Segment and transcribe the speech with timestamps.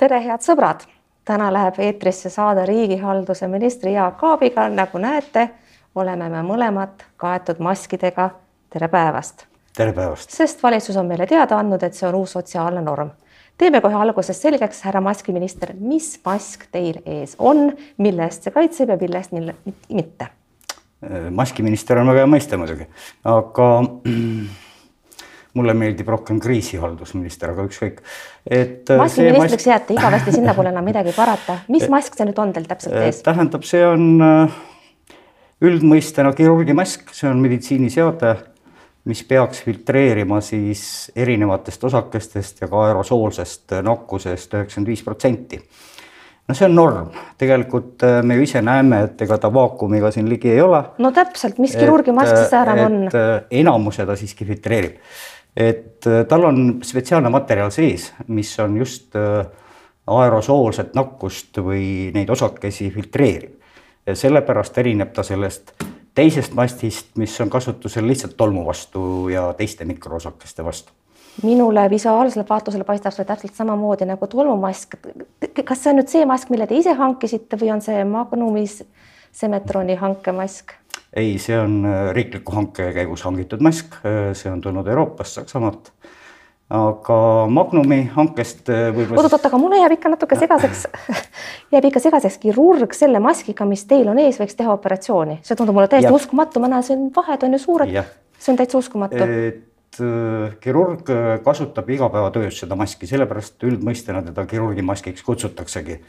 [0.00, 0.84] tere, head sõbrad!
[1.24, 4.68] täna läheb eetrisse saade riigihalduse ministri Jaak Aabiga.
[4.68, 5.48] nagu näete,
[5.94, 8.30] oleme me mõlemad kaetud maskidega.
[8.70, 9.46] tere päevast!
[9.76, 10.30] tere päevast!
[10.30, 13.10] sest valitsus on meile teada andnud, et see on uus sotsiaalne norm.
[13.58, 18.90] teeme kohe alguses selgeks, härra maskiminister, mis mask teil ees on, mille eest see kaitseb
[18.90, 19.32] ja mille eest
[19.88, 20.28] mitte?
[21.30, 22.90] maskiminister on väga hea mõiste muidugi,
[23.24, 23.70] aga
[25.54, 28.00] mulle meeldib rohkem kriisihaldusminister, aga ükskõik.
[28.44, 28.90] et.
[28.90, 29.70] Äh, maskiministriks mask...
[29.70, 31.60] jääte igavesti, sinna pole enam midagi parata.
[31.68, 33.22] mis mask see nüüd on teil täpselt ees?
[33.26, 34.58] tähendab, see on äh,
[35.64, 38.34] üldmõistena kirurgimask, see on meditsiiniseade,
[39.10, 40.84] mis peaks filtreerima siis
[41.16, 45.60] erinevatest osakestest ja ka aerosoolsest nakkusest üheksakümmend viis protsenti
[46.48, 50.26] no see on norm, tegelikult äh, me ju ise näeme, et ega ta vaakumiga siin
[50.28, 50.82] ligi ei ole.
[50.98, 52.98] no täpselt, mis kirurgimask see säärane on?
[53.62, 54.98] enamuse ta siiski filtreerib
[55.56, 59.46] et äh, tal on spetsiaalne materjal sees, mis on just äh,
[60.06, 63.50] aerosoolset nakkust või neid osakesi filtreeriv.
[64.06, 65.72] ja sellepärast erineb ta sellest
[66.14, 70.92] teisest mastist, mis on kasutusel lihtsalt tolmu vastu ja teiste mikroosakeste vastu.
[71.42, 74.94] minule visuaalsele vaatusele paistab see täpselt samamoodi nagu tolmumask.
[75.64, 78.82] kas see on nüüd see mask, mille te ise hankisite või on see Magnumis
[79.32, 80.72] Semetroni hankemask?
[81.16, 85.92] Ei, see on äh, riikliku hanke käigus hangitud mask, äh, see on tulnud Euroopast, Saksamaalt.
[86.74, 87.16] aga
[87.52, 89.22] Magnumi hankest äh, võib-olla.
[89.22, 90.86] oot-oot, aga mulle jääb ikka natuke segaseks
[91.74, 95.76] jääb ikka segaseks kirurg selle maskiga, mis teil on ees, võiks teha operatsiooni, see tundub
[95.76, 96.16] mulle täiesti ja.
[96.16, 97.94] uskumatu, ma näen, siin vahed on ju suured.
[98.38, 99.22] see on täitsa uskumatu.
[99.22, 100.00] et
[100.64, 101.10] kirurg
[101.44, 106.00] kasutab igapäevatöös seda maski, sellepärast üldmõistena teda kirurgimaskiks kutsutaksegi.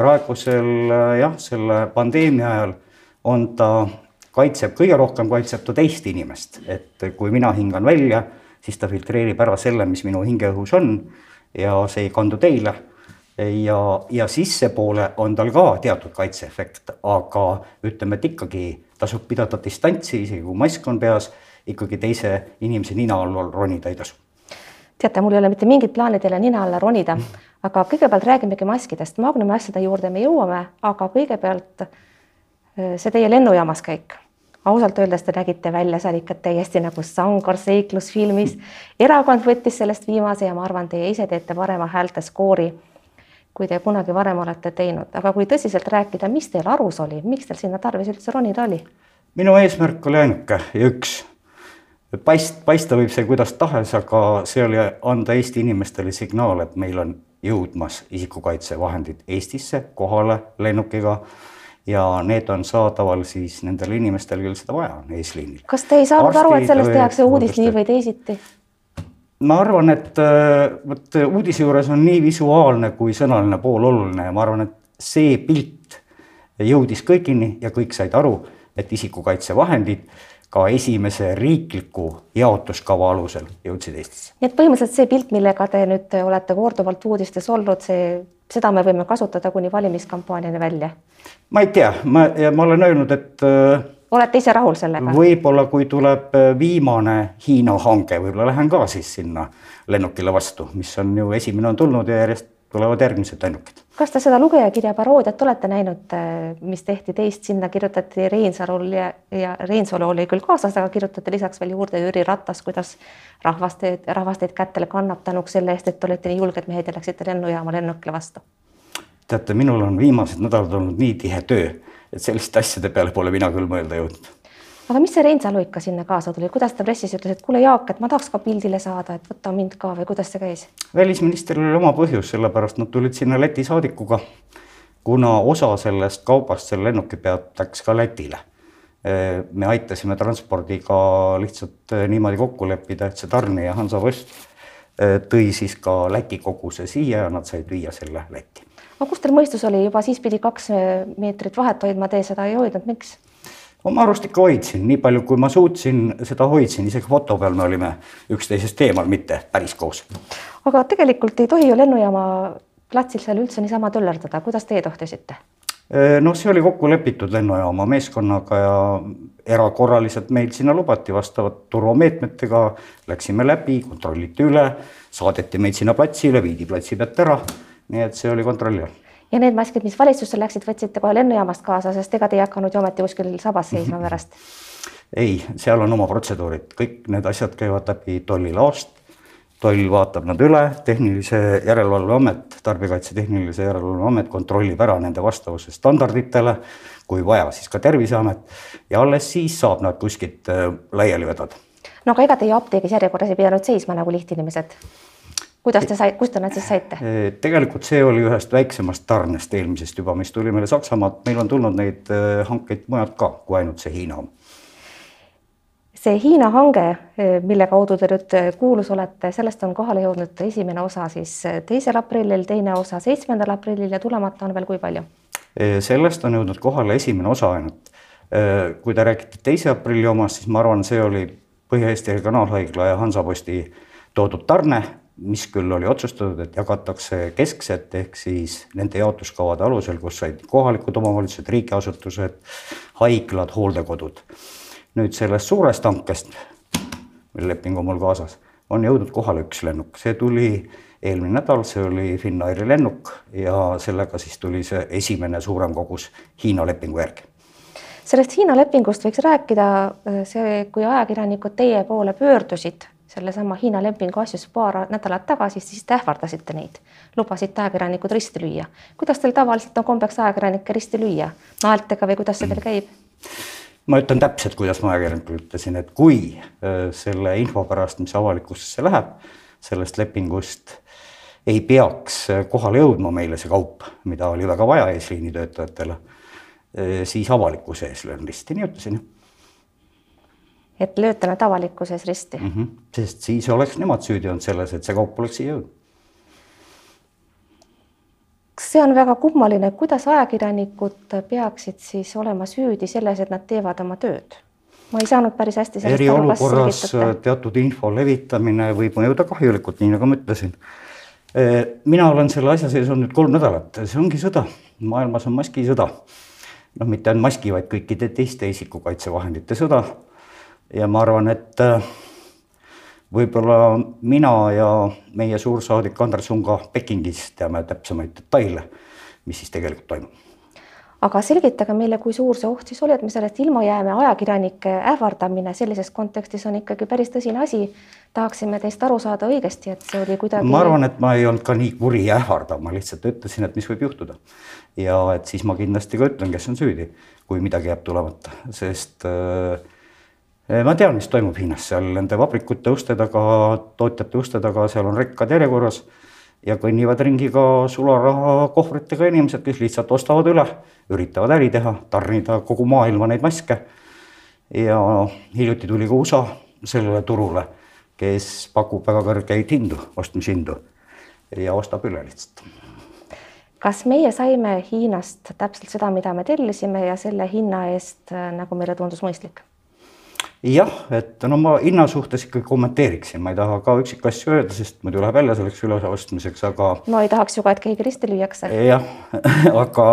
[0.00, 2.78] praegusel jah, selle pandeemia ajal
[3.22, 3.70] on ta
[4.32, 8.22] kaitseb, kõige rohkem kaitseb ta teist inimest, et kui mina hingan välja,
[8.60, 10.94] siis ta filtreerib ära selle, mis minu hingeõhus on
[11.56, 12.74] ja see ei kandu teile.
[13.40, 17.44] ja, ja sissepoole on tal ka teatud kaitseefekt, aga
[17.84, 18.64] ütleme, et ikkagi
[18.98, 21.30] tasub pidada distantsi, isegi kui mask on peas,
[21.66, 24.14] ikkagi teise inimese nina all ronida ei tasu.
[25.00, 27.16] Teate, mul ei ole mitte mingit plaani teile nina alla ronida,
[27.62, 31.86] aga kõigepealt räägimegi maskidest, Magnumi asjade juurde me jõuame, aga kõigepealt
[32.96, 34.14] see teie lennujaamas käik,
[34.64, 38.58] ausalt öeldes te nägite välja seal ikka täiesti nagu Sangor seiklusfilmis.
[39.00, 42.72] erakond võttis sellest viimase ja ma arvan, teie ise teete parema häälteskoori,
[43.54, 47.46] kui te kunagi varem olete teinud, aga kui tõsiselt rääkida, mis teil arus oli, miks
[47.46, 48.84] teil sinna tarvis üldse ronida oli?
[49.34, 51.24] minu eesmärk oli ainuke ja üks.
[52.24, 56.98] paist, paista võib see kuidas tahes, aga see oli anda Eesti inimestele signaal, et meil
[56.98, 61.20] on jõudmas isikukaitsevahendid Eestisse kohale lennukiga
[61.86, 65.62] ja need on saadaval siis nendel inimestel, kellel seda vaja on eesliinil.
[65.66, 68.38] kas te ei saanud Arstid, aru, et sellest tehakse uudis nii või teisiti?
[69.48, 74.32] ma arvan, et äh, vot uudise juures on nii visuaalne kui sõnaline pool oluline ja
[74.36, 76.00] ma arvan, et see pilt
[76.60, 78.34] jõudis kõigini ja kõik said aru,
[78.76, 80.04] et isikukaitsevahendid
[80.50, 84.34] ka esimese riikliku jaotuskava alusel jõudsid Eestisse.
[84.40, 88.18] nii et põhimõtteliselt see pilt, millega te nüüd olete korduvalt uudistes olnud, see,
[88.50, 90.90] seda me võime kasutada kuni valimiskampaaniani välja?
[91.50, 95.14] ma ei tea, ma, ma olen öelnud, et äh, olete ise rahul sellega?
[95.14, 99.46] võib-olla kui tuleb äh, viimane Hiina hange, võib-olla lähen ka siis sinna
[99.86, 103.82] lennukile vastu, mis on ju esimene on tulnud ja järjest tulevad järgmised lennukid.
[104.00, 109.10] Kas te seda lugejakirja paroodiat olete näinud, äh, mis tehti teist, sinna kirjutati Reinsalul ja,
[109.34, 112.94] ja Reinsalu oli küll kaasas, aga kirjutati lisaks veel juurde Jüri Ratas, kuidas
[113.44, 116.96] rahvas teid, rahvas teid kätele kannab tänuks selle eest, et olete nii julged mehed ja
[116.96, 118.40] läksite lennujaama lennukile vastu.
[119.28, 121.70] teate, minul on viimased nädalad olnud nii tihe töö,
[122.12, 124.39] et selliste asjade peale pole mina küll mõelda jõudnud
[124.90, 127.92] aga mis see Reinsalu ikka sinna kaasa tuli, kuidas ta pressis ütles, et kuule, Jaak,
[127.92, 130.66] et ma tahaks ka pildile saada, et võta mind ka või kuidas see käis?
[130.96, 134.18] välisministril oli oma põhjus, sellepärast nad tulid sinna Läti saadikuga,
[135.06, 138.46] kuna osa sellest kaubast selle lennuki pealt läks ka Lätile.
[139.52, 140.96] me aitasime transpordiga
[141.40, 144.34] lihtsalt niimoodi kokku leppida, et see tarnija Hansa West
[145.32, 148.66] tõi siis ka Läti koguse siia ja nad said viia selle Lätti.
[148.98, 150.68] aga kus teil mõistus oli, juba siis pidi kaks
[151.16, 153.16] meetrit vahet hoidma, te seda ei hoidnud, miks?
[153.84, 157.64] Oma arust ikka hoidsin, nii palju kui ma suutsin, seda hoidsin, isegi foto peal me
[157.64, 157.92] olime
[158.32, 160.04] üksteisest eemal, mitte päris koos.
[160.64, 162.24] aga tegelikult ei tohi ju lennujaama
[162.92, 165.38] platsil seal üldse niisama töllerdada, kuidas teie tohtisite?
[166.20, 168.74] noh, see oli kokku lepitud lennujaama meeskonnaga ja
[169.56, 172.60] erakorraliselt meil sinna lubati vastavalt turvameetmetega,
[173.10, 174.68] läksime läbi, kontrolliti üle,
[175.10, 177.40] saadeti meid sinna platsile, viidi platsi pealt ära.
[177.90, 181.62] nii et see oli kontrolli all ja need maskid, mis valitsusse läksid, võtsite kohe lennujaamast
[181.66, 184.34] kaasa, sest ega te ei hakanud ju ometi kuskil sabas seisma pärast?
[185.16, 189.00] ei, seal on oma protseduurid, kõik need asjad käivad läbi tollilaost
[189.60, 195.72] toll vaatab nad üle, Tehnilise Järelevalve Amet, Tarbijakaitse Tehnilise Järelevalve Amet kontrollib ära nende vastavuse
[195.74, 196.56] standarditele,
[197.10, 198.40] kui vaja, siis ka Terviseamet
[198.90, 201.60] ja alles siis saab nad kuskilt äh, laiali vedada.
[202.06, 204.76] no aga ega teie apteegis järjekorras ei pidanud seisma nagu lihtinimesed?
[205.62, 206.98] Kuidas te sai, kust te nad siis saite?
[207.00, 211.48] Äh, tegelikult see oli ühest väiksemast tarnest eelmisest juba, mis tuli meile Saksamaalt, meil on
[211.48, 214.22] tulnud neid äh, hankeid mujalt ka, kui ainult see Hiina
[216.00, 216.84] see Hiina hange,
[217.44, 221.34] mille kaudu te nüüd kuulus olete, sellest on kohale jõudnud esimene osa siis
[221.68, 225.02] teisel aprillil, teine osa seitsmendal aprillil ja tulemata on veel kui palju?
[225.84, 227.90] sellest on jõudnud kohale esimene osa ainult.
[228.80, 231.26] kui te räägite teise aprilli omast, siis ma arvan, see oli
[231.70, 233.60] Põhja-Eesti Regionaalhaigla ja Hansaposti
[234.14, 234.82] toodud tarne,
[235.20, 240.96] mis küll oli otsustatud, et jagatakse keskselt ehk siis nende jaotuskavade alusel, kus said kohalikud
[240.96, 242.38] omavalitsused, riigiasutused,
[243.02, 244.22] haiglad, hooldekodud.
[244.98, 246.32] Nüüd sellest suurest hankest,
[247.36, 248.38] mille leping on mul kaasas,
[248.70, 250.50] on jõudnud kohale üks lennuk, see tuli
[251.02, 256.08] eelmine nädal, see oli Finnairi lennuk ja sellega siis tuli see esimene suurem kogus
[256.44, 257.28] Hiina lepingu järgi.
[258.04, 259.66] sellest Hiina lepingust võiks rääkida,
[260.24, 265.96] see, kui ajakirjanikud teie poole pöördusid sellesama Hiina lepingu asjus paar nädalat tagasi, siis te
[265.96, 266.78] ähvardasite neid,
[267.16, 268.64] lubasite ajakirjanikud risti lüüa.
[268.96, 271.30] kuidas teil tavaliselt on kombeks ajakirjanikke risti lüüa,
[271.62, 272.92] naeltega või kuidas see teil käib?
[273.90, 278.84] ma ütlen täpselt, kuidas ma ajakirjanikule ütlesin, et kui äh, selle info pärast, mis avalikkusesse
[278.86, 279.16] läheb,
[279.60, 280.76] sellest lepingust
[281.50, 285.98] ei peaks äh, kohale jõudma meile see kaup, mida oli väga vaja eesliini töötajatele,
[286.78, 289.02] äh, siis avalikkuse ees löön risti, nii ütlesin.
[290.80, 292.52] Et lööte nad avalikkuse ees risti mm?
[292.56, 292.70] -hmm.
[292.96, 295.80] sest siis oleks nemad süüdi olnud selles, et see kaup oleks siia jõudnud
[298.60, 303.96] see on väga kummaline, kuidas ajakirjanikud peaksid siis olema süüdi selles, et nad teevad oma
[303.96, 304.38] tööd?
[304.90, 306.02] ma ei saanud päris hästi sellest
[306.42, 307.20] selgitate?
[307.22, 310.50] teatud info levitamine võib mõjuda kahjulikult, nii nagu ma ütlesin.
[311.30, 311.44] E,
[311.86, 314.42] mina olen selle asja sees olnud kolm nädalat, see ongi sõda,
[314.82, 315.86] maailmas on maskisõda.
[316.80, 319.84] noh, mitte ainult maski, vaid kõikide teiste isikukaitsevahendite sõda.
[320.74, 321.60] Ja ma arvan, et
[323.14, 323.58] võib-olla
[324.02, 324.70] mina ja
[325.18, 328.66] meie suursaadik Andres Unga Pekingis teame täpsemaid detaile,
[329.26, 330.26] mis siis tegelikult toimub.
[331.00, 334.74] aga selgitage meile, kui suur see oht siis oli, et me sellest ilma jääme, ajakirjanike
[334.92, 337.72] ähvardamine sellises kontekstis on ikkagi päris tõsine asi.
[338.14, 340.46] tahaksime teist aru saada õigesti, et see oli kuidagi.
[340.46, 343.68] ma arvan, et ma ei olnud ka nii kuri ähvardav, ma lihtsalt ütlesin, et mis
[343.70, 344.14] võib juhtuda.
[344.76, 346.90] ja et siis ma kindlasti ka ütlen, kes on süüdi,
[347.26, 349.58] kui midagi jääb tulemata, sest äh,
[350.50, 353.22] ma tean, mis toimub Hiinas, seal nende vabrikute uste taga,
[353.78, 355.84] tootjate uste taga, seal on rekkad järjekorras
[356.46, 360.46] ja kõnnivad ringi ka sularahakohvritega inimesed, kes lihtsalt ostavad üle,
[360.90, 363.60] üritavad äri teha, tarnida kogu maailma neid maske.
[364.54, 364.78] ja
[365.36, 366.24] hiljuti tuli ka USA
[366.64, 367.44] sellele turule,
[367.96, 370.56] kes pakub väga kõrgeid hindu, ostmishindu
[371.36, 372.42] ja ostab üle lihtsalt
[373.60, 378.74] kas meie saime Hiinast täpselt seda, mida me tellisime ja selle hinna eest, nagu meile
[378.74, 379.44] tundus mõistlik?
[380.42, 384.80] Jah, et no ma hinna suhtes ikkagi kommenteeriksin, ma ei taha ka üksikasju öelda, sest
[384.86, 386.70] muidu läheb jälle selleks üleostmiseks, aga.
[386.86, 388.48] no ei tahaks ju ka, et keegi risti lüüakse.
[388.64, 388.86] jah
[389.64, 389.86] aga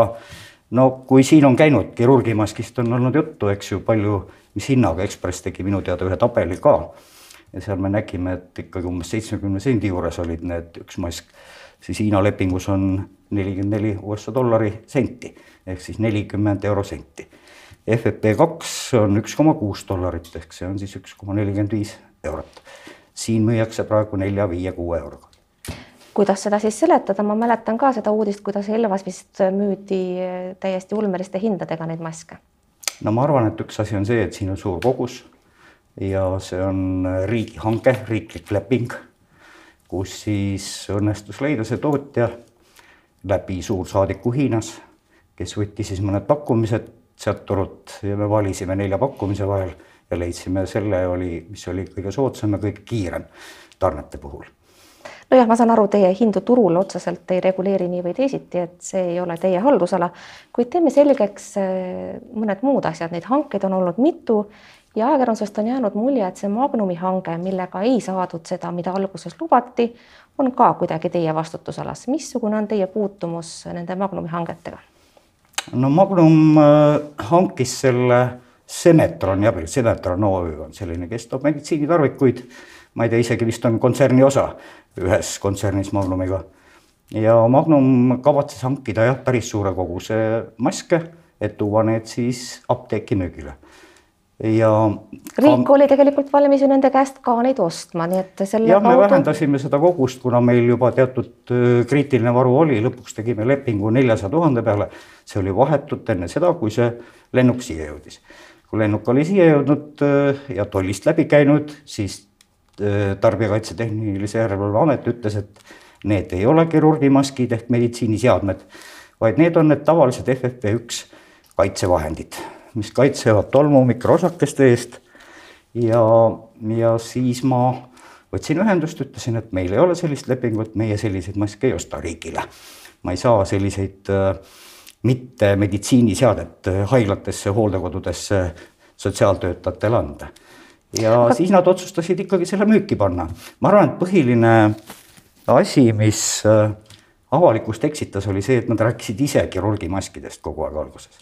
[0.71, 4.21] no kui siin on käinud kirurgimaskist on olnud juttu, eks ju, palju,
[4.55, 6.77] mis hinnaga Ekspress tegi minu teada ühe tabeli ka.
[7.53, 11.27] ja seal me nägime, et ikkagi umbes seitsmekümne sendi juures olid need üks mask,
[11.83, 13.03] siis Hiina lepingus on
[13.35, 15.35] nelikümmend neli USA dollari senti
[15.67, 17.27] ehk siis nelikümmend eurosenti
[17.87, 21.93] FFP2 on üks koma kuus dollarit, ehk see on siis üks koma nelikümmend viis
[22.27, 22.59] eurot.
[23.17, 25.29] siin müüakse praegu nelja, viie, kuue euroga.
[26.13, 30.01] kuidas seda siis seletada, ma mäletan ka seda uudist, kuidas Elvas vist müüdi
[30.59, 32.37] täiesti ulmeliste hindadega neid maske.
[33.03, 35.23] no ma arvan, et üks asi on see, et siin on suur kogus
[36.01, 38.91] ja see on riigihange, riiklik leping,
[39.87, 42.29] kus siis õnnestus leida see tootja
[43.23, 44.75] läbi suursaadiku Hiinas,
[45.39, 49.71] kes võttis siis mõned pakkumised sealt turult ja me valisime nelja pakkumise vahel
[50.11, 53.25] ja leidsime selle oli, mis oli kõige soodsam ja kõige kiirem
[53.79, 54.45] tarnete puhul.
[55.31, 59.03] nojah, ma saan aru, teie hindu turul otseselt ei reguleeri nii või teisiti, et see
[59.13, 60.09] ei ole teie haldusala,
[60.53, 64.43] kuid teeme selgeks eh, mõned muud asjad, neid hankeid on olnud mitu
[64.95, 69.35] ja ajakirjandusest on jäänud mulje, et see Magnumi hange, millega ei saadud seda, mida alguses
[69.41, 69.89] lubati,
[70.37, 72.07] on ka kuidagi teie vastutusalas.
[72.07, 74.77] missugune on teie puutumus nende Magnumi hangetega?
[75.73, 78.21] No Magnum äh, hankis selle
[78.67, 82.41] Semetroni abil, Semetron OÜ on selline, kes toob meditsiinitarvikuid,
[82.99, 84.49] ma ei tea, isegi vist on kontserni osa
[84.99, 86.43] ühes kontsernis Magnumiga.
[87.13, 90.17] ja Magnum kavatses hankida jah, päris suure koguse
[90.57, 91.01] maske,
[91.41, 93.55] et tuua need siis apteeki müügile.
[94.43, 94.69] Ja
[95.41, 98.93] riik oli tegelikult valmis ju nende käest ka neid ostma, nii et selle jah, me
[98.99, 101.53] vähendasime seda kogust, kuna meil juba teatud
[101.89, 104.89] kriitiline varu oli, lõpuks tegime lepingu neljasaja tuhande peale.
[105.25, 106.91] see oli vahetult enne seda, kui see
[107.33, 108.21] lennuk siia jõudis.
[108.69, 110.05] kui lennuk oli siia jõudnud
[110.53, 112.27] ja tollist läbi käinud, siis
[113.21, 115.61] Tarbijakaitse Tehnilise Järelevalve Amet ütles, et
[116.05, 118.61] need ei ole kirurgimaskid ehk meditsiiniseadmed,
[119.21, 121.01] vaid need on need tavalised FFP1
[121.57, 122.37] kaitsevahendid,
[122.77, 124.99] mis kaitsevad tolmu mikroosakeste eest
[125.73, 126.01] ja,
[126.77, 127.61] ja siis ma
[128.33, 132.43] võtsin ühendust, ütlesin, et meil ei ole sellist lepingut, meie selliseid maske ei osta riigile.
[133.03, 134.35] ma ei saa selliseid äh,
[135.07, 138.41] mitte meditsiiniseadet äh, haiglatesse, hooldekodudesse
[138.97, 140.27] sotsiaaltöötajatele anda.
[141.01, 141.33] ja Aga...
[141.33, 143.27] siis nad otsustasid ikkagi selle müüki panna.
[143.59, 144.53] ma arvan, et põhiline
[145.47, 146.71] asi, mis äh,
[147.31, 151.19] avalikkust eksitas, oli see, et nad rääkisid ise kirurgimaskidest kogu aeg alguses.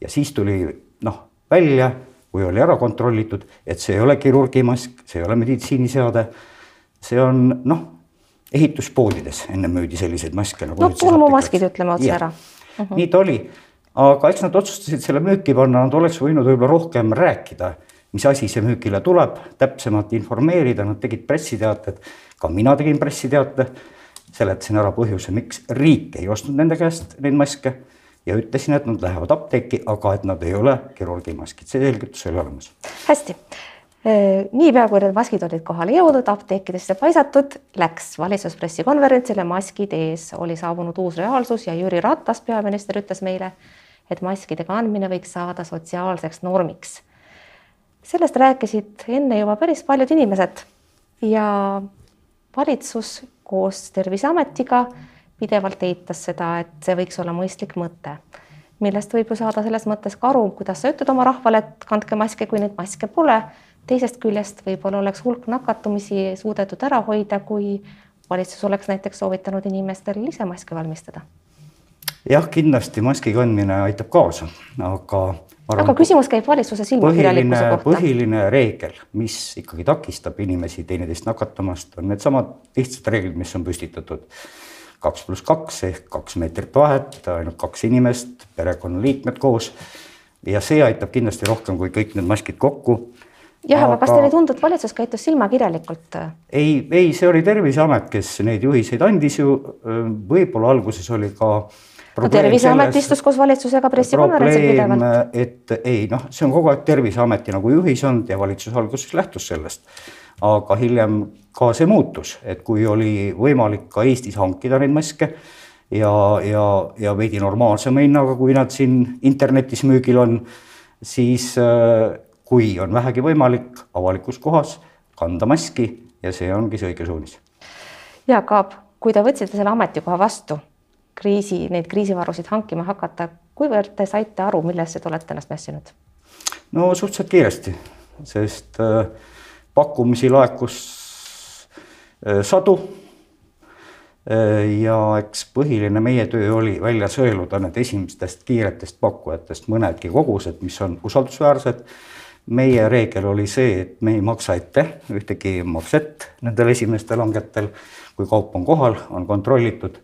[0.00, 1.92] ja siis tuli noh, välja
[2.32, 6.26] kui oli ära kontrollitud, et see ei ole kirurgimask, see ei ole meditsiiniseade,
[7.04, 7.84] see on noh,
[8.54, 10.82] ehituspoodides enne müüdi selliseid maske nagu.
[10.84, 12.28] noh, pulmumaskid ütleme otse ära.
[12.28, 12.84] Uh.
[12.84, 12.94] -huh.
[12.96, 13.38] nii ta oli,
[14.04, 17.74] aga eks nad otsustasid selle müüki panna, nad oleks võinud võib-olla rohkem rääkida,
[18.12, 21.98] mis asi see müügile tuleb, täpsemalt informeerida, nad tegid pressiteated,
[22.38, 23.66] ka mina tegin pressiteate,
[24.32, 27.72] seletasin ära põhjuse, miks riik ei ostnud nende käest neid maske
[28.26, 32.40] ja ütlesin, et nad lähevad apteeki, aga et nad ei ole kirurgimaskid, see selgitus oli
[32.40, 32.70] olemas.
[33.08, 33.36] hästi,
[34.52, 40.98] niipea kui need maskid olid kohale jõudnud, apteekidesse paisatud, läks valitsuspressikonverentsile, maskid ees, oli saabunud
[40.98, 43.52] uus reaalsus ja Jüri Ratas, peaminister, ütles meile,
[44.10, 47.02] et maskide kandmine võiks saada sotsiaalseks normiks.
[48.08, 50.62] sellest rääkisid enne juba päris paljud inimesed
[51.22, 51.82] ja
[52.56, 54.86] valitsus koos Terviseametiga
[55.40, 58.16] pidevalt eitas seda, et see võiks olla mõistlik mõte,
[58.84, 62.18] millest võib ju saada selles mõttes ka aru, kuidas sa ütled oma rahvale, et kandke
[62.18, 63.42] maske, kui neid maske pole.
[63.88, 67.78] teisest küljest võib-olla oleks hulk nakatumisi suudetud ära hoida, kui
[68.30, 71.20] valitsus oleks näiteks soovitanud inimestel ise maske valmistada.
[72.30, 75.34] jah, kindlasti maski kandmine aitab kaasa, aga
[75.68, 77.90] Arvan, aga küsimus käib valitsuse silmakirjalikkuse kohta.
[77.90, 84.24] põhiline reegel, mis ikkagi takistab inimesi teineteist nakatamast, on needsamad lihtsad reeglid, mis on püstitatud
[85.02, 89.72] kaks pluss kaks ehk kaks meetrit vahet, ainult kaks inimest, perekonnaliikmed koos.
[90.46, 92.98] ja see aitab kindlasti rohkem kui kõik need maskid kokku.
[93.68, 96.18] jah, aga kas teile ei tundu, et valitsus käitus silmakirjalikult?
[96.50, 99.54] ei, ei, see oli Terviseamet, kes neid juhiseid andis ju,
[100.30, 101.52] võib-olla alguses oli ka
[102.18, 105.34] no Terviseamet istus koos valitsusega pressikonverentsil pidevalt.
[105.34, 109.46] et ei noh, see on kogu aeg Terviseameti nagu juhis olnud ja valitsus alguses lähtus
[109.54, 109.86] sellest
[110.44, 111.20] aga hiljem
[111.58, 115.32] ka see muutus, et kui oli võimalik ka Eestis hankida neid maske
[115.90, 116.12] ja,
[116.44, 116.64] ja,
[116.98, 120.38] ja veidi normaalsema hinnaga, kui nad siin internetis müügil on,
[121.02, 124.78] siis äh, kui on vähegi võimalik avalikus kohas
[125.18, 125.88] kanda maski
[126.22, 127.38] ja see ongi see õige suunis.
[128.28, 130.58] Jaak Aab, kui te võtsite selle ametikoha vastu,
[131.18, 133.28] kriisi, neid kriisivarusid hankima hakata,
[133.58, 135.90] kuivõrd te saite aru, millesse te olete ennast mässinud?
[136.76, 137.72] no suhteliselt kiiresti,
[138.28, 139.08] sest äh,
[139.78, 140.78] pakkumisi laekus
[142.26, 142.78] äh, sadu.
[144.28, 150.58] Äh, ja eks põhiline meie töö oli välja sõeluda need esimestest kiiretest pakkujatest mõnedki kogused,
[150.66, 151.84] mis on usaldusväärsed.
[152.48, 157.68] meie reegel oli see, et me ei maksa ette ühtegi makset nendel esimestel hangetel.
[158.16, 160.00] kui kaup on kohal, on kontrollitud,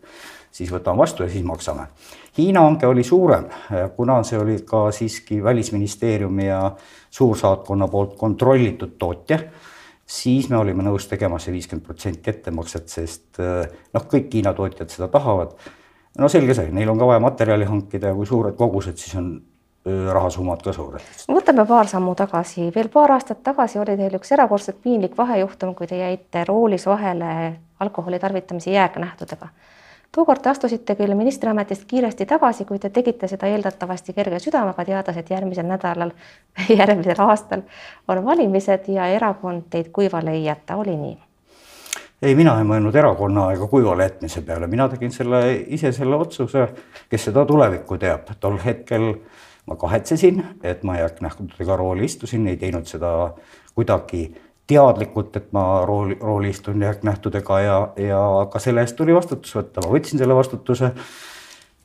[0.52, 1.88] siis võtame vastu ja siis maksame.
[2.38, 3.48] Hiina hange oli suurem,
[3.96, 6.76] kuna see oli ka siiski Välisministeeriumi ja
[7.14, 9.38] suursaatkonna poolt kontrollitud tootja
[10.06, 14.92] siis me olime nõus tegema see viiskümmend protsenti ettemakset, sest eh, noh, kõik Hiina tootjad
[14.92, 15.56] seda tahavad.
[16.18, 19.30] no selge see, neil on ka vaja materjali hankida ja kui suured kogused, siis on
[19.86, 21.12] eh, rahasummad ka suured.
[21.28, 25.88] võtame paar sammu tagasi, veel paar aastat tagasi oli teil üks erakordselt piinlik vahejuhtum, kui
[25.88, 27.30] te jäite roolis vahele
[27.80, 29.48] alkoholi tarvitamise jääknähtudega
[30.14, 35.18] tookord te astusite küll ministriametist kiiresti tagasi, kuid te tegite seda eeldatavasti kerge südamega, teades,
[35.20, 36.14] et järgmisel nädalal,
[36.80, 37.64] järgmisel aastal
[38.08, 41.16] on valimised ja erakond teid kuivale ei jäta, oli nii?
[42.22, 45.40] ei, mina ei mõelnud erakonna ega kuivale jätmise peale, mina tegin selle
[45.76, 46.68] ise selle otsuse,
[47.10, 49.10] kes seda tulevikku teab, tol hetkel
[49.66, 53.34] ma kahetsesin, et ma jääknähtudega rooli istusin, ei teinud seda
[53.74, 54.26] kuidagi
[54.66, 59.84] teadlikult, et ma rooli, rooli istun jääknähtudega ja, ja ka selle eest tuli vastutus võtta,
[59.84, 60.92] ma võtsin selle vastutuse.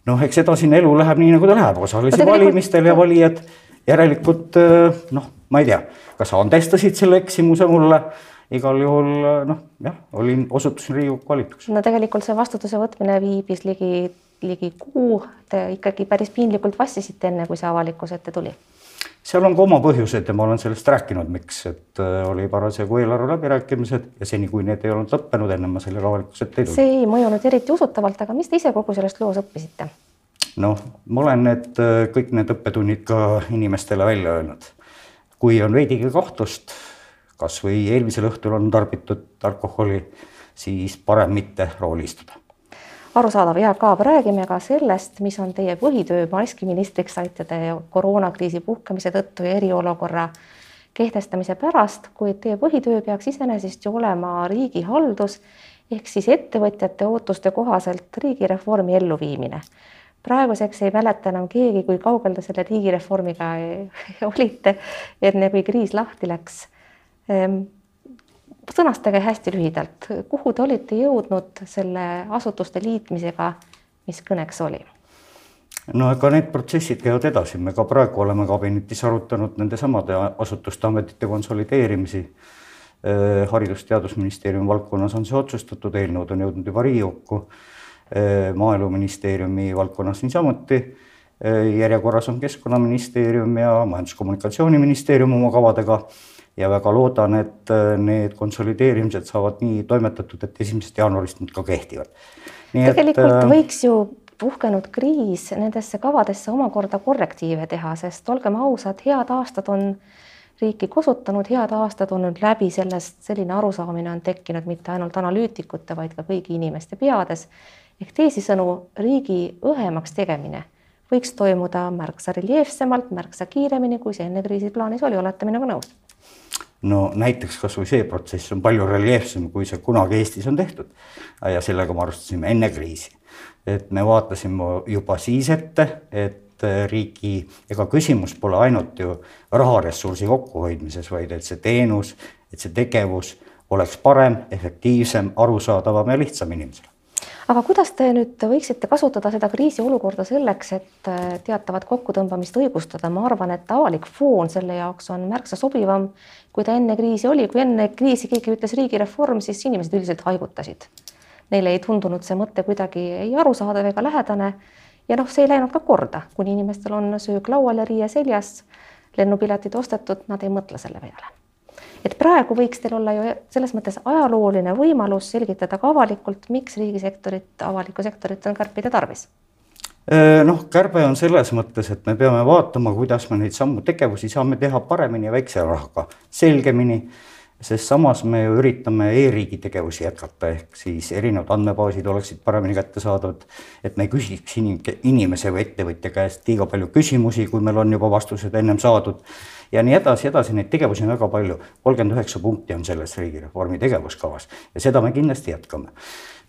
[0.08, 3.42] noh, eks edasine elu läheb nii, nagu ta läheb, osalesin no, valimistel ja valijad
[3.88, 4.56] järelikult
[5.12, 5.82] noh, ma ei tea,
[6.18, 8.02] kas andestasid selle eksimuse mulle.
[8.50, 9.10] Igal juhul
[9.46, 11.68] noh, jah, olin, osutusin Riigikokku valituks.
[11.70, 14.08] no tegelikult see vastutuse võtmine viibis ligi,
[14.42, 15.20] ligi kuu,
[15.52, 18.56] te ikkagi päris piinlikult vassisite, enne kui see avalikkuse ette tuli
[19.24, 23.00] seal on ka oma põhjused ja ma olen sellest rääkinud, miks, et äh, oli parasjagu
[23.02, 26.70] eelarve läbirääkimised ja seni, kui need ei olnud lõppenud, enne ma sellega avalikkuse ette ei
[26.70, 26.80] tulnud.
[26.80, 29.90] see ei mõjunud eriti usutavalt, aga mis te ise kogu sellest loos õppisite?
[30.64, 33.22] noh, ma olen need äh, kõik need õppetunnid ka
[33.52, 34.72] inimestele välja öelnud.
[35.40, 36.76] kui on veidigi kahtlust,
[37.40, 40.04] kas või eelmisel õhtul on tarbitud alkoholi,
[40.56, 42.39] siis parem mitte rooli istuda
[43.16, 49.12] arusaadav, Jaak Aab, räägime ka sellest, mis on teie põhitöö, maskiministriks saite te koroonakriisi puhkemise
[49.12, 50.30] tõttu ja eriolukorra
[50.94, 55.40] kehtestamise pärast, kuid teie põhitöö peaks iseenesest ju olema riigihaldus
[55.92, 59.62] ehk siis ettevõtjate ootuste kohaselt riigireformi elluviimine.
[60.24, 63.54] praeguseks ei mäleta enam keegi, kui kaugel te selle riigireformiga
[64.32, 64.76] olite,
[65.22, 66.68] enne kui kriis lahti läks
[67.30, 67.62] ehm,
[68.76, 73.54] sõnastage hästi lühidalt, kuhu te olite jõudnud selle asutuste liitmisega,
[74.08, 74.82] mis kõneks oli?
[75.94, 81.28] no ega need protsessid käivad edasi, me ka praegu oleme kabinetis arutanud nendesamade asutuste ametite
[81.28, 82.26] konsolideerimisi.
[83.00, 87.38] Äh, haridus-Teadusministeeriumi valdkonnas on see otsustatud, eelnõud on jõudnud juba Riigikokku.
[88.12, 90.82] Äh, maaeluministeeriumi valdkonnas niisamuti.
[91.40, 96.02] Äh, järjekorras on Keskkonnaministeerium ja Majandus-Kommunikatsiooniministeerium oma kavadega
[96.60, 101.64] ja väga loodan, et äh, need konsolideerimised saavad nii toimetatud, et esimesest jaanuarist nad ka
[101.64, 102.10] kehtivad.
[102.74, 104.00] tegelikult et, äh, võiks ju
[104.40, 109.94] puhkenud kriis nendesse kavadesse omakorda korrektiive teha, sest olgem ausad, head aastad on
[110.62, 115.96] riiki kosutanud, head aastad on nüüd läbi, sellest selline arusaamine on tekkinud mitte ainult analüütikute,
[115.96, 117.48] vaid ka kõigi inimeste peades.
[118.00, 120.64] ehk teisisõnu, riigi õhemaks tegemine
[121.12, 125.90] võiks toimuda märksa reljeefsemalt, märksa kiiremini, kui see enne kriisi plaanis oli, olete minuga nõus?
[126.82, 130.88] No näiteks kasvõi see protsess on palju reljeefsem, kui see kunagi Eestis on tehtud.
[131.42, 133.12] ja sellega me alustasime enne kriisi.
[133.68, 139.22] et me vaatasime juba siis ette, et riigi, ega küsimus pole ainult ju
[139.52, 142.16] raharessursi kokkuhoidmises, vaid et see teenus,
[142.54, 143.38] et see tegevus
[143.70, 146.99] oleks parem, efektiivsem, arusaadavam ja lihtsam inimesele
[147.50, 153.26] aga kuidas te nüüd võiksite kasutada seda kriisiolukorda selleks, et äh, teatavat kokkutõmbamist õigustada, ma
[153.26, 156.12] arvan, et avalik foon selle jaoks on märksa sobivam,
[156.54, 160.86] kui ta enne kriisi oli, kui enne kriisi keegi ütles riigireform, siis inimesed üldiselt haigutasid.
[161.50, 164.54] Neile ei tundunud see mõte kuidagi ei arusaadav ega lähedane.
[165.10, 168.60] Ja noh, see ei läinud ka korda, kuni inimestel on söök laual ja riie seljas,
[169.18, 171.39] lennupiletid ostetud, nad ei mõtle selle peale
[172.06, 177.52] et praegu võiks teil olla ju selles mõttes ajalooline võimalus selgitada ka avalikult, miks riigisektorit,
[177.66, 179.28] avalikku sektorit on kärpida tarvis.
[180.46, 184.58] Noh, kärbe on selles mõttes, et me peame vaatama, kuidas me neid samu tegevusi saame
[184.58, 187.04] teha paremini ja väikse rahaga, selgemini,
[187.62, 193.44] sest samas me ju üritame e-riigi tegevusi jätkata, ehk siis erinevad andmebaasid oleksid paremini kättesaadavad,
[193.84, 197.92] et me ei küsiks inim-, inimese või ettevõtja käest liiga palju küsimusi, kui meil on
[197.98, 199.20] juba vastused ennem saadud
[199.72, 201.60] ja nii edasi, edasi, neid tegevusi on väga palju.
[201.84, 205.92] kolmkümmend üheksa punkti on selles riigireformi tegevuskavas ja seda me kindlasti jätkame.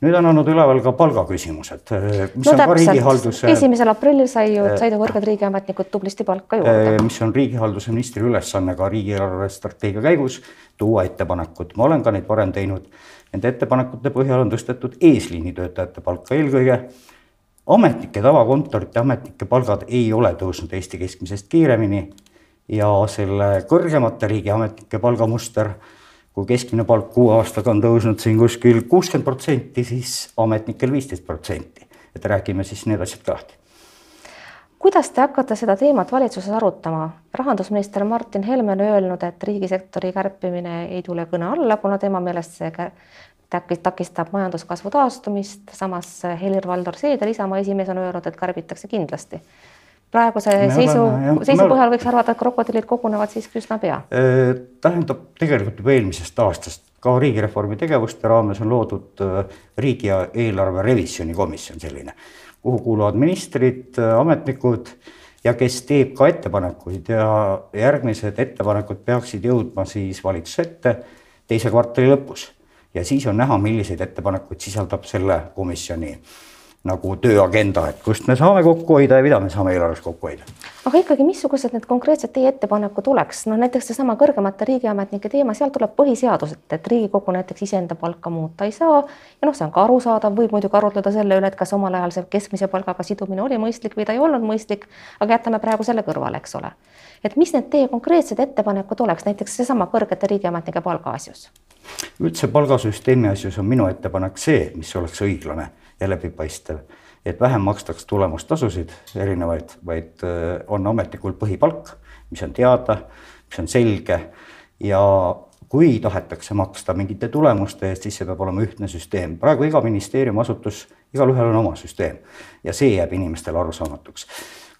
[0.00, 1.92] Nüüd on olnud üleval ka palgaküsimused,
[2.34, 3.50] mis no, on ka riigihalduse.
[3.52, 6.96] esimesel aprillil sai ju, said ju kõrged riigiametnikud tublisti palka juurde.
[7.04, 10.40] mis on riigihalduse ministri ülesanne ka riigieelarve strateegia käigus
[10.80, 12.88] tuua ettepanekud, ma olen ka neid varem teinud.
[13.30, 16.80] Nende ettepanekute põhjal on tõstetud eesliinitöötajate palka eelkõige
[17.70, 22.06] ametnike, tavakontorite ametnike palgad ei ole tõusnud Eesti keskmisest kiiremini
[22.72, 25.74] ja selle kõrgemate riigiametnike palgamuster,
[26.34, 31.86] kui keskmine palk kuue aastaga on tõusnud siin kuskil kuuskümmend protsenti, siis ametnikel viisteist protsenti.
[32.16, 33.60] et räägime siis need asjad lahti
[34.80, 37.10] kuidas te hakkate seda teemat valitsuses arutama?
[37.34, 42.56] rahandusminister Martin Helme on öelnud, et riigisektori kärpimine ei tule kõne alla, kuna tema meelest
[42.58, 42.72] see
[43.82, 49.42] takistab majanduskasvu taastumist, samas Helir-Valdor Seeder, Isamaa esimees, on öelnud, et kärbitakse kindlasti
[50.10, 51.04] praeguse me seisu,
[51.46, 54.00] seisu põhjal võiks arvata, et krokodillid kogunevad siiski üsna pea.
[54.10, 59.40] Äh, tähendab, tegelikult juba eelmisest aastast ka riigireformi tegevuste raames on loodud äh,
[59.80, 62.14] riigieelarve revisjonikomisjon selline,
[62.62, 64.92] kuhu kuuluvad ministrid, äh, ametnikud
[65.44, 67.26] ja kes teeb ka ettepanekuid ja
[67.76, 70.96] järgmised ettepanekud peaksid jõudma siis valitsuse ette
[71.48, 72.50] teise kvartali lõpus.
[72.94, 76.18] ja siis on näha, milliseid ettepanekuid sisaldab selle komisjoni
[76.84, 80.46] nagu tööagenda, et kust me saame kokku hoida ja mida me saame eelarves kokku hoida.
[80.88, 85.74] aga ikkagi, missugused need konkreetsed teie ettepanekud oleks, no näiteks seesama kõrgemate riigiametnike teema, sealt
[85.74, 89.74] tuleb põhiseadus, et, et Riigikogu näiteks iseenda palka muuta ei saa ja noh, see on
[89.74, 93.44] ka arusaadav, võib muidugi arutleda selle üle, et kas omal ajal see keskmise palgaga sidumine
[93.44, 94.88] oli mõistlik või ta ei olnud mõistlik,
[95.20, 96.72] aga jätame praegu selle kõrvale, eks ole.
[97.24, 101.50] et mis need teie konkreetsed ettepanekud oleks, näiteks seesama kõrgete riigiametnike palga asjus?
[102.20, 105.68] üldse palgasüsteemi asjus on minu ettepanek see, mis oleks õiglane
[106.00, 106.78] ja läbipaistev.
[107.24, 111.92] et vähem makstaks tulemustasusid erinevaid, vaid äh, on ametlikul põhipalk,
[112.30, 112.96] mis on teada,
[113.50, 114.20] mis on selge
[114.80, 115.00] ja
[115.68, 119.36] kui tahetakse maksta mingite tulemuste eest, siis see peab olema ühtne süsteem.
[119.38, 122.18] praegu iga ministeerium, asutus, igalühel on oma süsteem
[122.64, 124.26] ja see jääb inimestele arusaamatuks.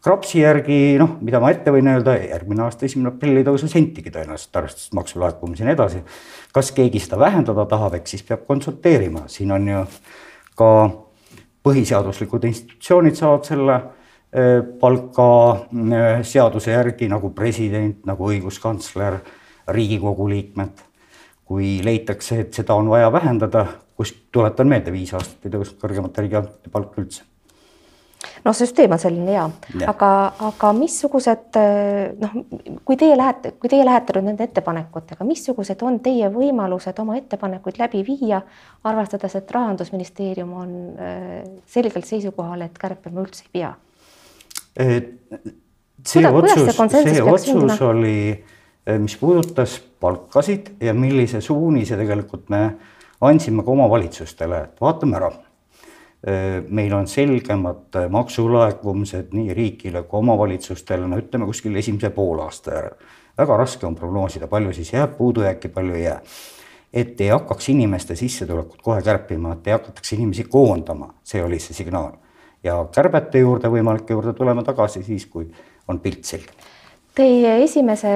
[0.01, 4.11] KRAPS-i järgi noh, mida ma ette võin öelda, järgmine aasta esimene aprill ei tõuse sentigi
[4.11, 6.01] tõenäoliselt, arvestades maksulaekumisi ja nii edasi.
[6.57, 9.85] kas keegi seda vähendada tahab, eks siis peab konsulteerima, siin on ju
[10.57, 10.71] ka
[11.67, 19.21] põhiseaduslikud institutsioonid saavad selle eh, palka eh, seaduse järgi nagu president, nagu õiguskantsler
[19.71, 20.87] Riigikogu liikmed.
[21.51, 23.65] kui leitakse, et seda on vaja vähendada,
[23.99, 27.25] kus tuletan meelde, viis aastat ei tõusnud kõrgemate riigiametite palk üldse
[28.45, 29.47] noh, süsteem on selline hea
[29.81, 30.11] ja., aga,
[30.51, 31.59] aga missugused
[32.21, 32.37] noh,
[32.85, 37.81] kui teie lähete, kui teie lähete nüüd nende ettepanekutega, missugused on teie võimalused oma ettepanekuid
[37.81, 38.43] läbi viia,
[38.85, 41.35] arvestades, et rahandusministeerium on äh,
[41.71, 43.75] selgelt seisukohal, et kärpima üldse ei pea?
[44.81, 48.17] see Kuda, otsus, see otsus oli
[48.87, 52.61] Eh, mis puudutas palkasid ja millise suunise tegelikult me
[53.21, 55.29] andsime ka omavalitsustele, et vaatame ära.
[56.27, 62.97] Eh, meil on selgemad maksulaekumised nii riigile kui omavalitsustele, no ütleme kuskil esimese poolaasta järel.
[63.39, 66.21] väga raske on prognoosida, palju siis jääb puudujääki, palju ei jää.
[66.93, 71.75] et ei hakkaks inimeste sissetulekut kohe kärpima, et ei hakataks inimesi koondama, see oli see
[71.75, 72.13] signaal.
[72.65, 75.49] ja kärbete juurde, võimalike juurde tuleme tagasi siis, kui
[75.89, 76.53] on pilt selge
[77.15, 78.11] Teie esimese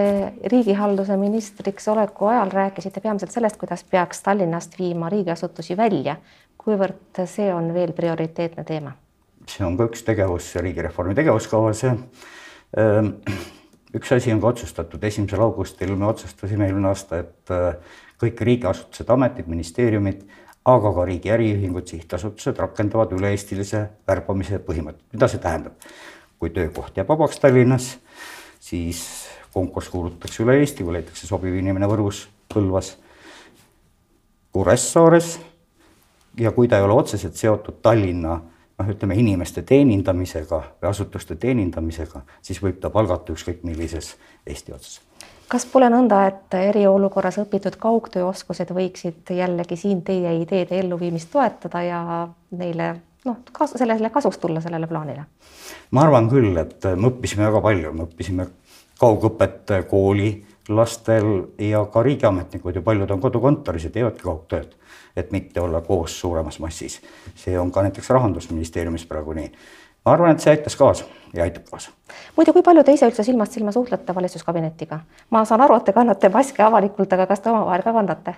[0.46, 6.16] riigihalduse ministriks oleku ajal rääkisite peamiselt sellest, kuidas peaks Tallinnast viima riigiasutusi välja.
[6.64, 8.94] Kuivõrd see on veel prioriteetne teema?
[9.48, 11.92] see on ka üks tegevus riigireformi tegevuskavas ja
[12.80, 13.10] ähm,
[13.98, 19.10] üks asi on ka otsustatud, esimesel augustil me otsustasime eelmine aasta, et äh, kõik riigiasutused,
[19.10, 20.24] ametid, ministeeriumid,
[20.64, 25.04] aga ka riigi äriühingud, sihtasutused rakendavad üle-eestilise värbamise põhimõtet.
[25.12, 25.76] mida see tähendab?
[26.38, 27.92] kui töökoht jääb vabaks Tallinnas
[28.64, 32.94] siis konkurss kuulutatakse üle Eesti, kui leitakse sobiv inimene Võrus, Põlvas,
[34.54, 35.36] Kuressaares
[36.40, 38.40] ja kui ta ei ole otseselt seotud Tallinna
[38.78, 44.14] noh, ütleme inimeste teenindamisega või asutuste teenindamisega, siis võib ta palgata ükskõik millises
[44.46, 45.00] Eesti otsas.
[45.48, 52.00] kas pole nõnda, et eriolukorras õpitud kaugtööoskused võiksid jällegi siin teie ideede elluviimist toetada ja
[52.50, 52.94] neile
[53.24, 55.26] noh, kasu, sellele kasuks tulla, sellele plaanile?
[55.90, 58.48] ma arvan küll, et me õppisime väga palju, me õppisime
[58.98, 59.70] kaugõpet
[60.66, 64.72] koolilastel ja ka riigiametnikud ju paljud on kodukontoris ja teevadki kaugtööd,
[65.16, 67.00] et mitte olla koos suuremas massis.
[67.34, 69.52] see on ka näiteks rahandusministeeriumis praegu nii.
[70.04, 71.90] ma arvan, et see aitas kaasa ja aitab kaasa.
[72.36, 75.00] muide, kui palju te ise üldse silmast silma suhtlete valitsuskabinetiga?
[75.30, 78.34] ma saan aru, et te kannate maske avalikult, aga kas te omavahel ka kandate?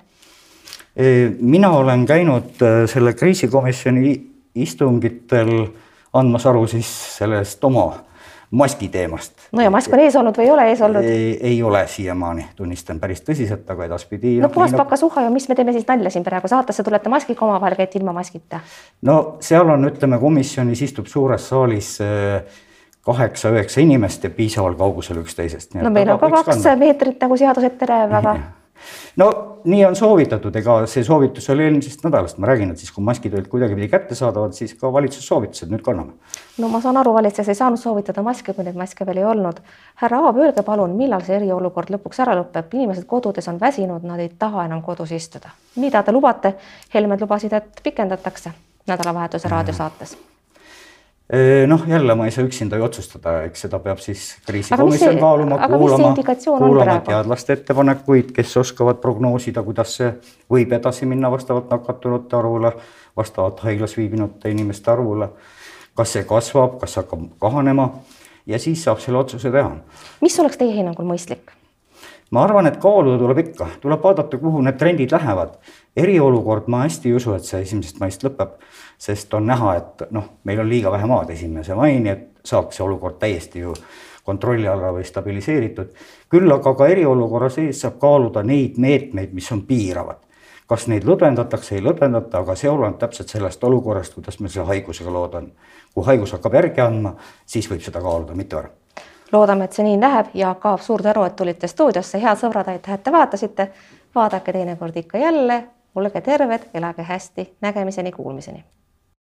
[1.40, 4.16] mina olen käinud äh, selle kriisikomisjoni
[4.54, 5.68] istungitel
[6.12, 7.92] andmas aru siis sellest oma
[8.50, 9.32] maski teemast.
[9.52, 11.09] no ja mask on ees olnud või ei ole ees olnud?
[11.50, 14.37] ei ole siiamaani, tunnistan päris tõsiselt, aga edaspidi.
[14.40, 17.78] no puhas pakasuha ja mis me teeme siis nalja siin praegu, saatesse tulete maskiga, omavahel
[17.78, 18.61] käite ilma maskita?
[19.02, 22.62] no seal on, ütleme, komisjonis istub suures saalis äh,
[23.06, 25.74] kaheksa-üheksa inimest ja piisaval kaugusel üksteisest.
[25.74, 26.76] no meil on ka kaks kanda.
[26.76, 28.38] meetrit, nagu seadus ette näeb, aga
[29.16, 29.28] no
[29.64, 33.34] nii on soovitatud, ega see soovitus oli eelmisest nädalast, ma räägin, et siis kui maskid
[33.34, 36.12] olid kuidagipidi kättesaadavad, siis ka valitsus soovitas, et nüüd kanname.
[36.58, 39.60] no ma saan aru, valitsus ei saanud soovitada maske, kui neid maske veel ei olnud.
[40.02, 44.20] härra Aab, öelge palun, millal see eriolukord lõpuks ära lõpeb, inimesed kodudes on väsinud, nad
[44.20, 45.50] ei taha enam kodus istuda.
[45.76, 46.54] mida te lubate?
[46.94, 48.52] Helmed lubasid, et pikendatakse
[48.86, 50.16] nädalavahetuse raadiosaates
[51.66, 56.12] noh, jälle ma ei saa üksinda ju otsustada, eks seda peab siis kriisikomisjon kaaluma, kuulama,
[56.44, 60.12] kuulama teadlaste ettepanekuid, kes oskavad prognoosida, kuidas see
[60.52, 62.72] võib edasi minna vastavalt nakatunute arvule,
[63.18, 65.28] vastavalt haiglas viibinute inimeste arvule.
[65.96, 67.90] kas see kasvab, kas hakkab kahanema
[68.46, 69.76] ja siis saab selle otsuse teha.
[70.20, 71.56] mis oleks teie hinnangul mõistlik?
[72.30, 75.58] Ma arvan, et kaaluda tuleb ikka, tuleb vaadata, kuhu need trendid lähevad.
[75.96, 78.58] eriolukord, ma hästi ei usu, et see esimesest maist lõpeb
[78.98, 82.84] sest on näha, et noh, meil on liiga vähe maad esimese maini, et saaks see
[82.84, 83.74] olukord täiesti ju
[84.26, 85.92] kontrolli alla või stabiliseeritud.
[86.28, 90.22] küll aga ka eriolukorra sees saab kaaluda neid meetmeid, mis on piiravad.
[90.66, 95.10] kas neid lõdvendatakse, ei lõdvendata, aga see oleneb täpselt sellest olukorrast, kuidas meil selle haigusega
[95.10, 95.52] lood on.
[95.94, 97.14] kui haigus hakkab järgi andma,
[97.46, 98.70] siis võib seda kaaluda, mitte varem
[99.32, 102.94] loodame, et see nii läheb, Jaak Aab, suur tänu, et tulite stuudiosse, head sõbrad, aitäh,
[102.94, 103.70] et te vaatasite.
[104.14, 108.64] vaadake teinekord ikka jälle, olge terved, elage hästi, nägemiseni, kuulmiseni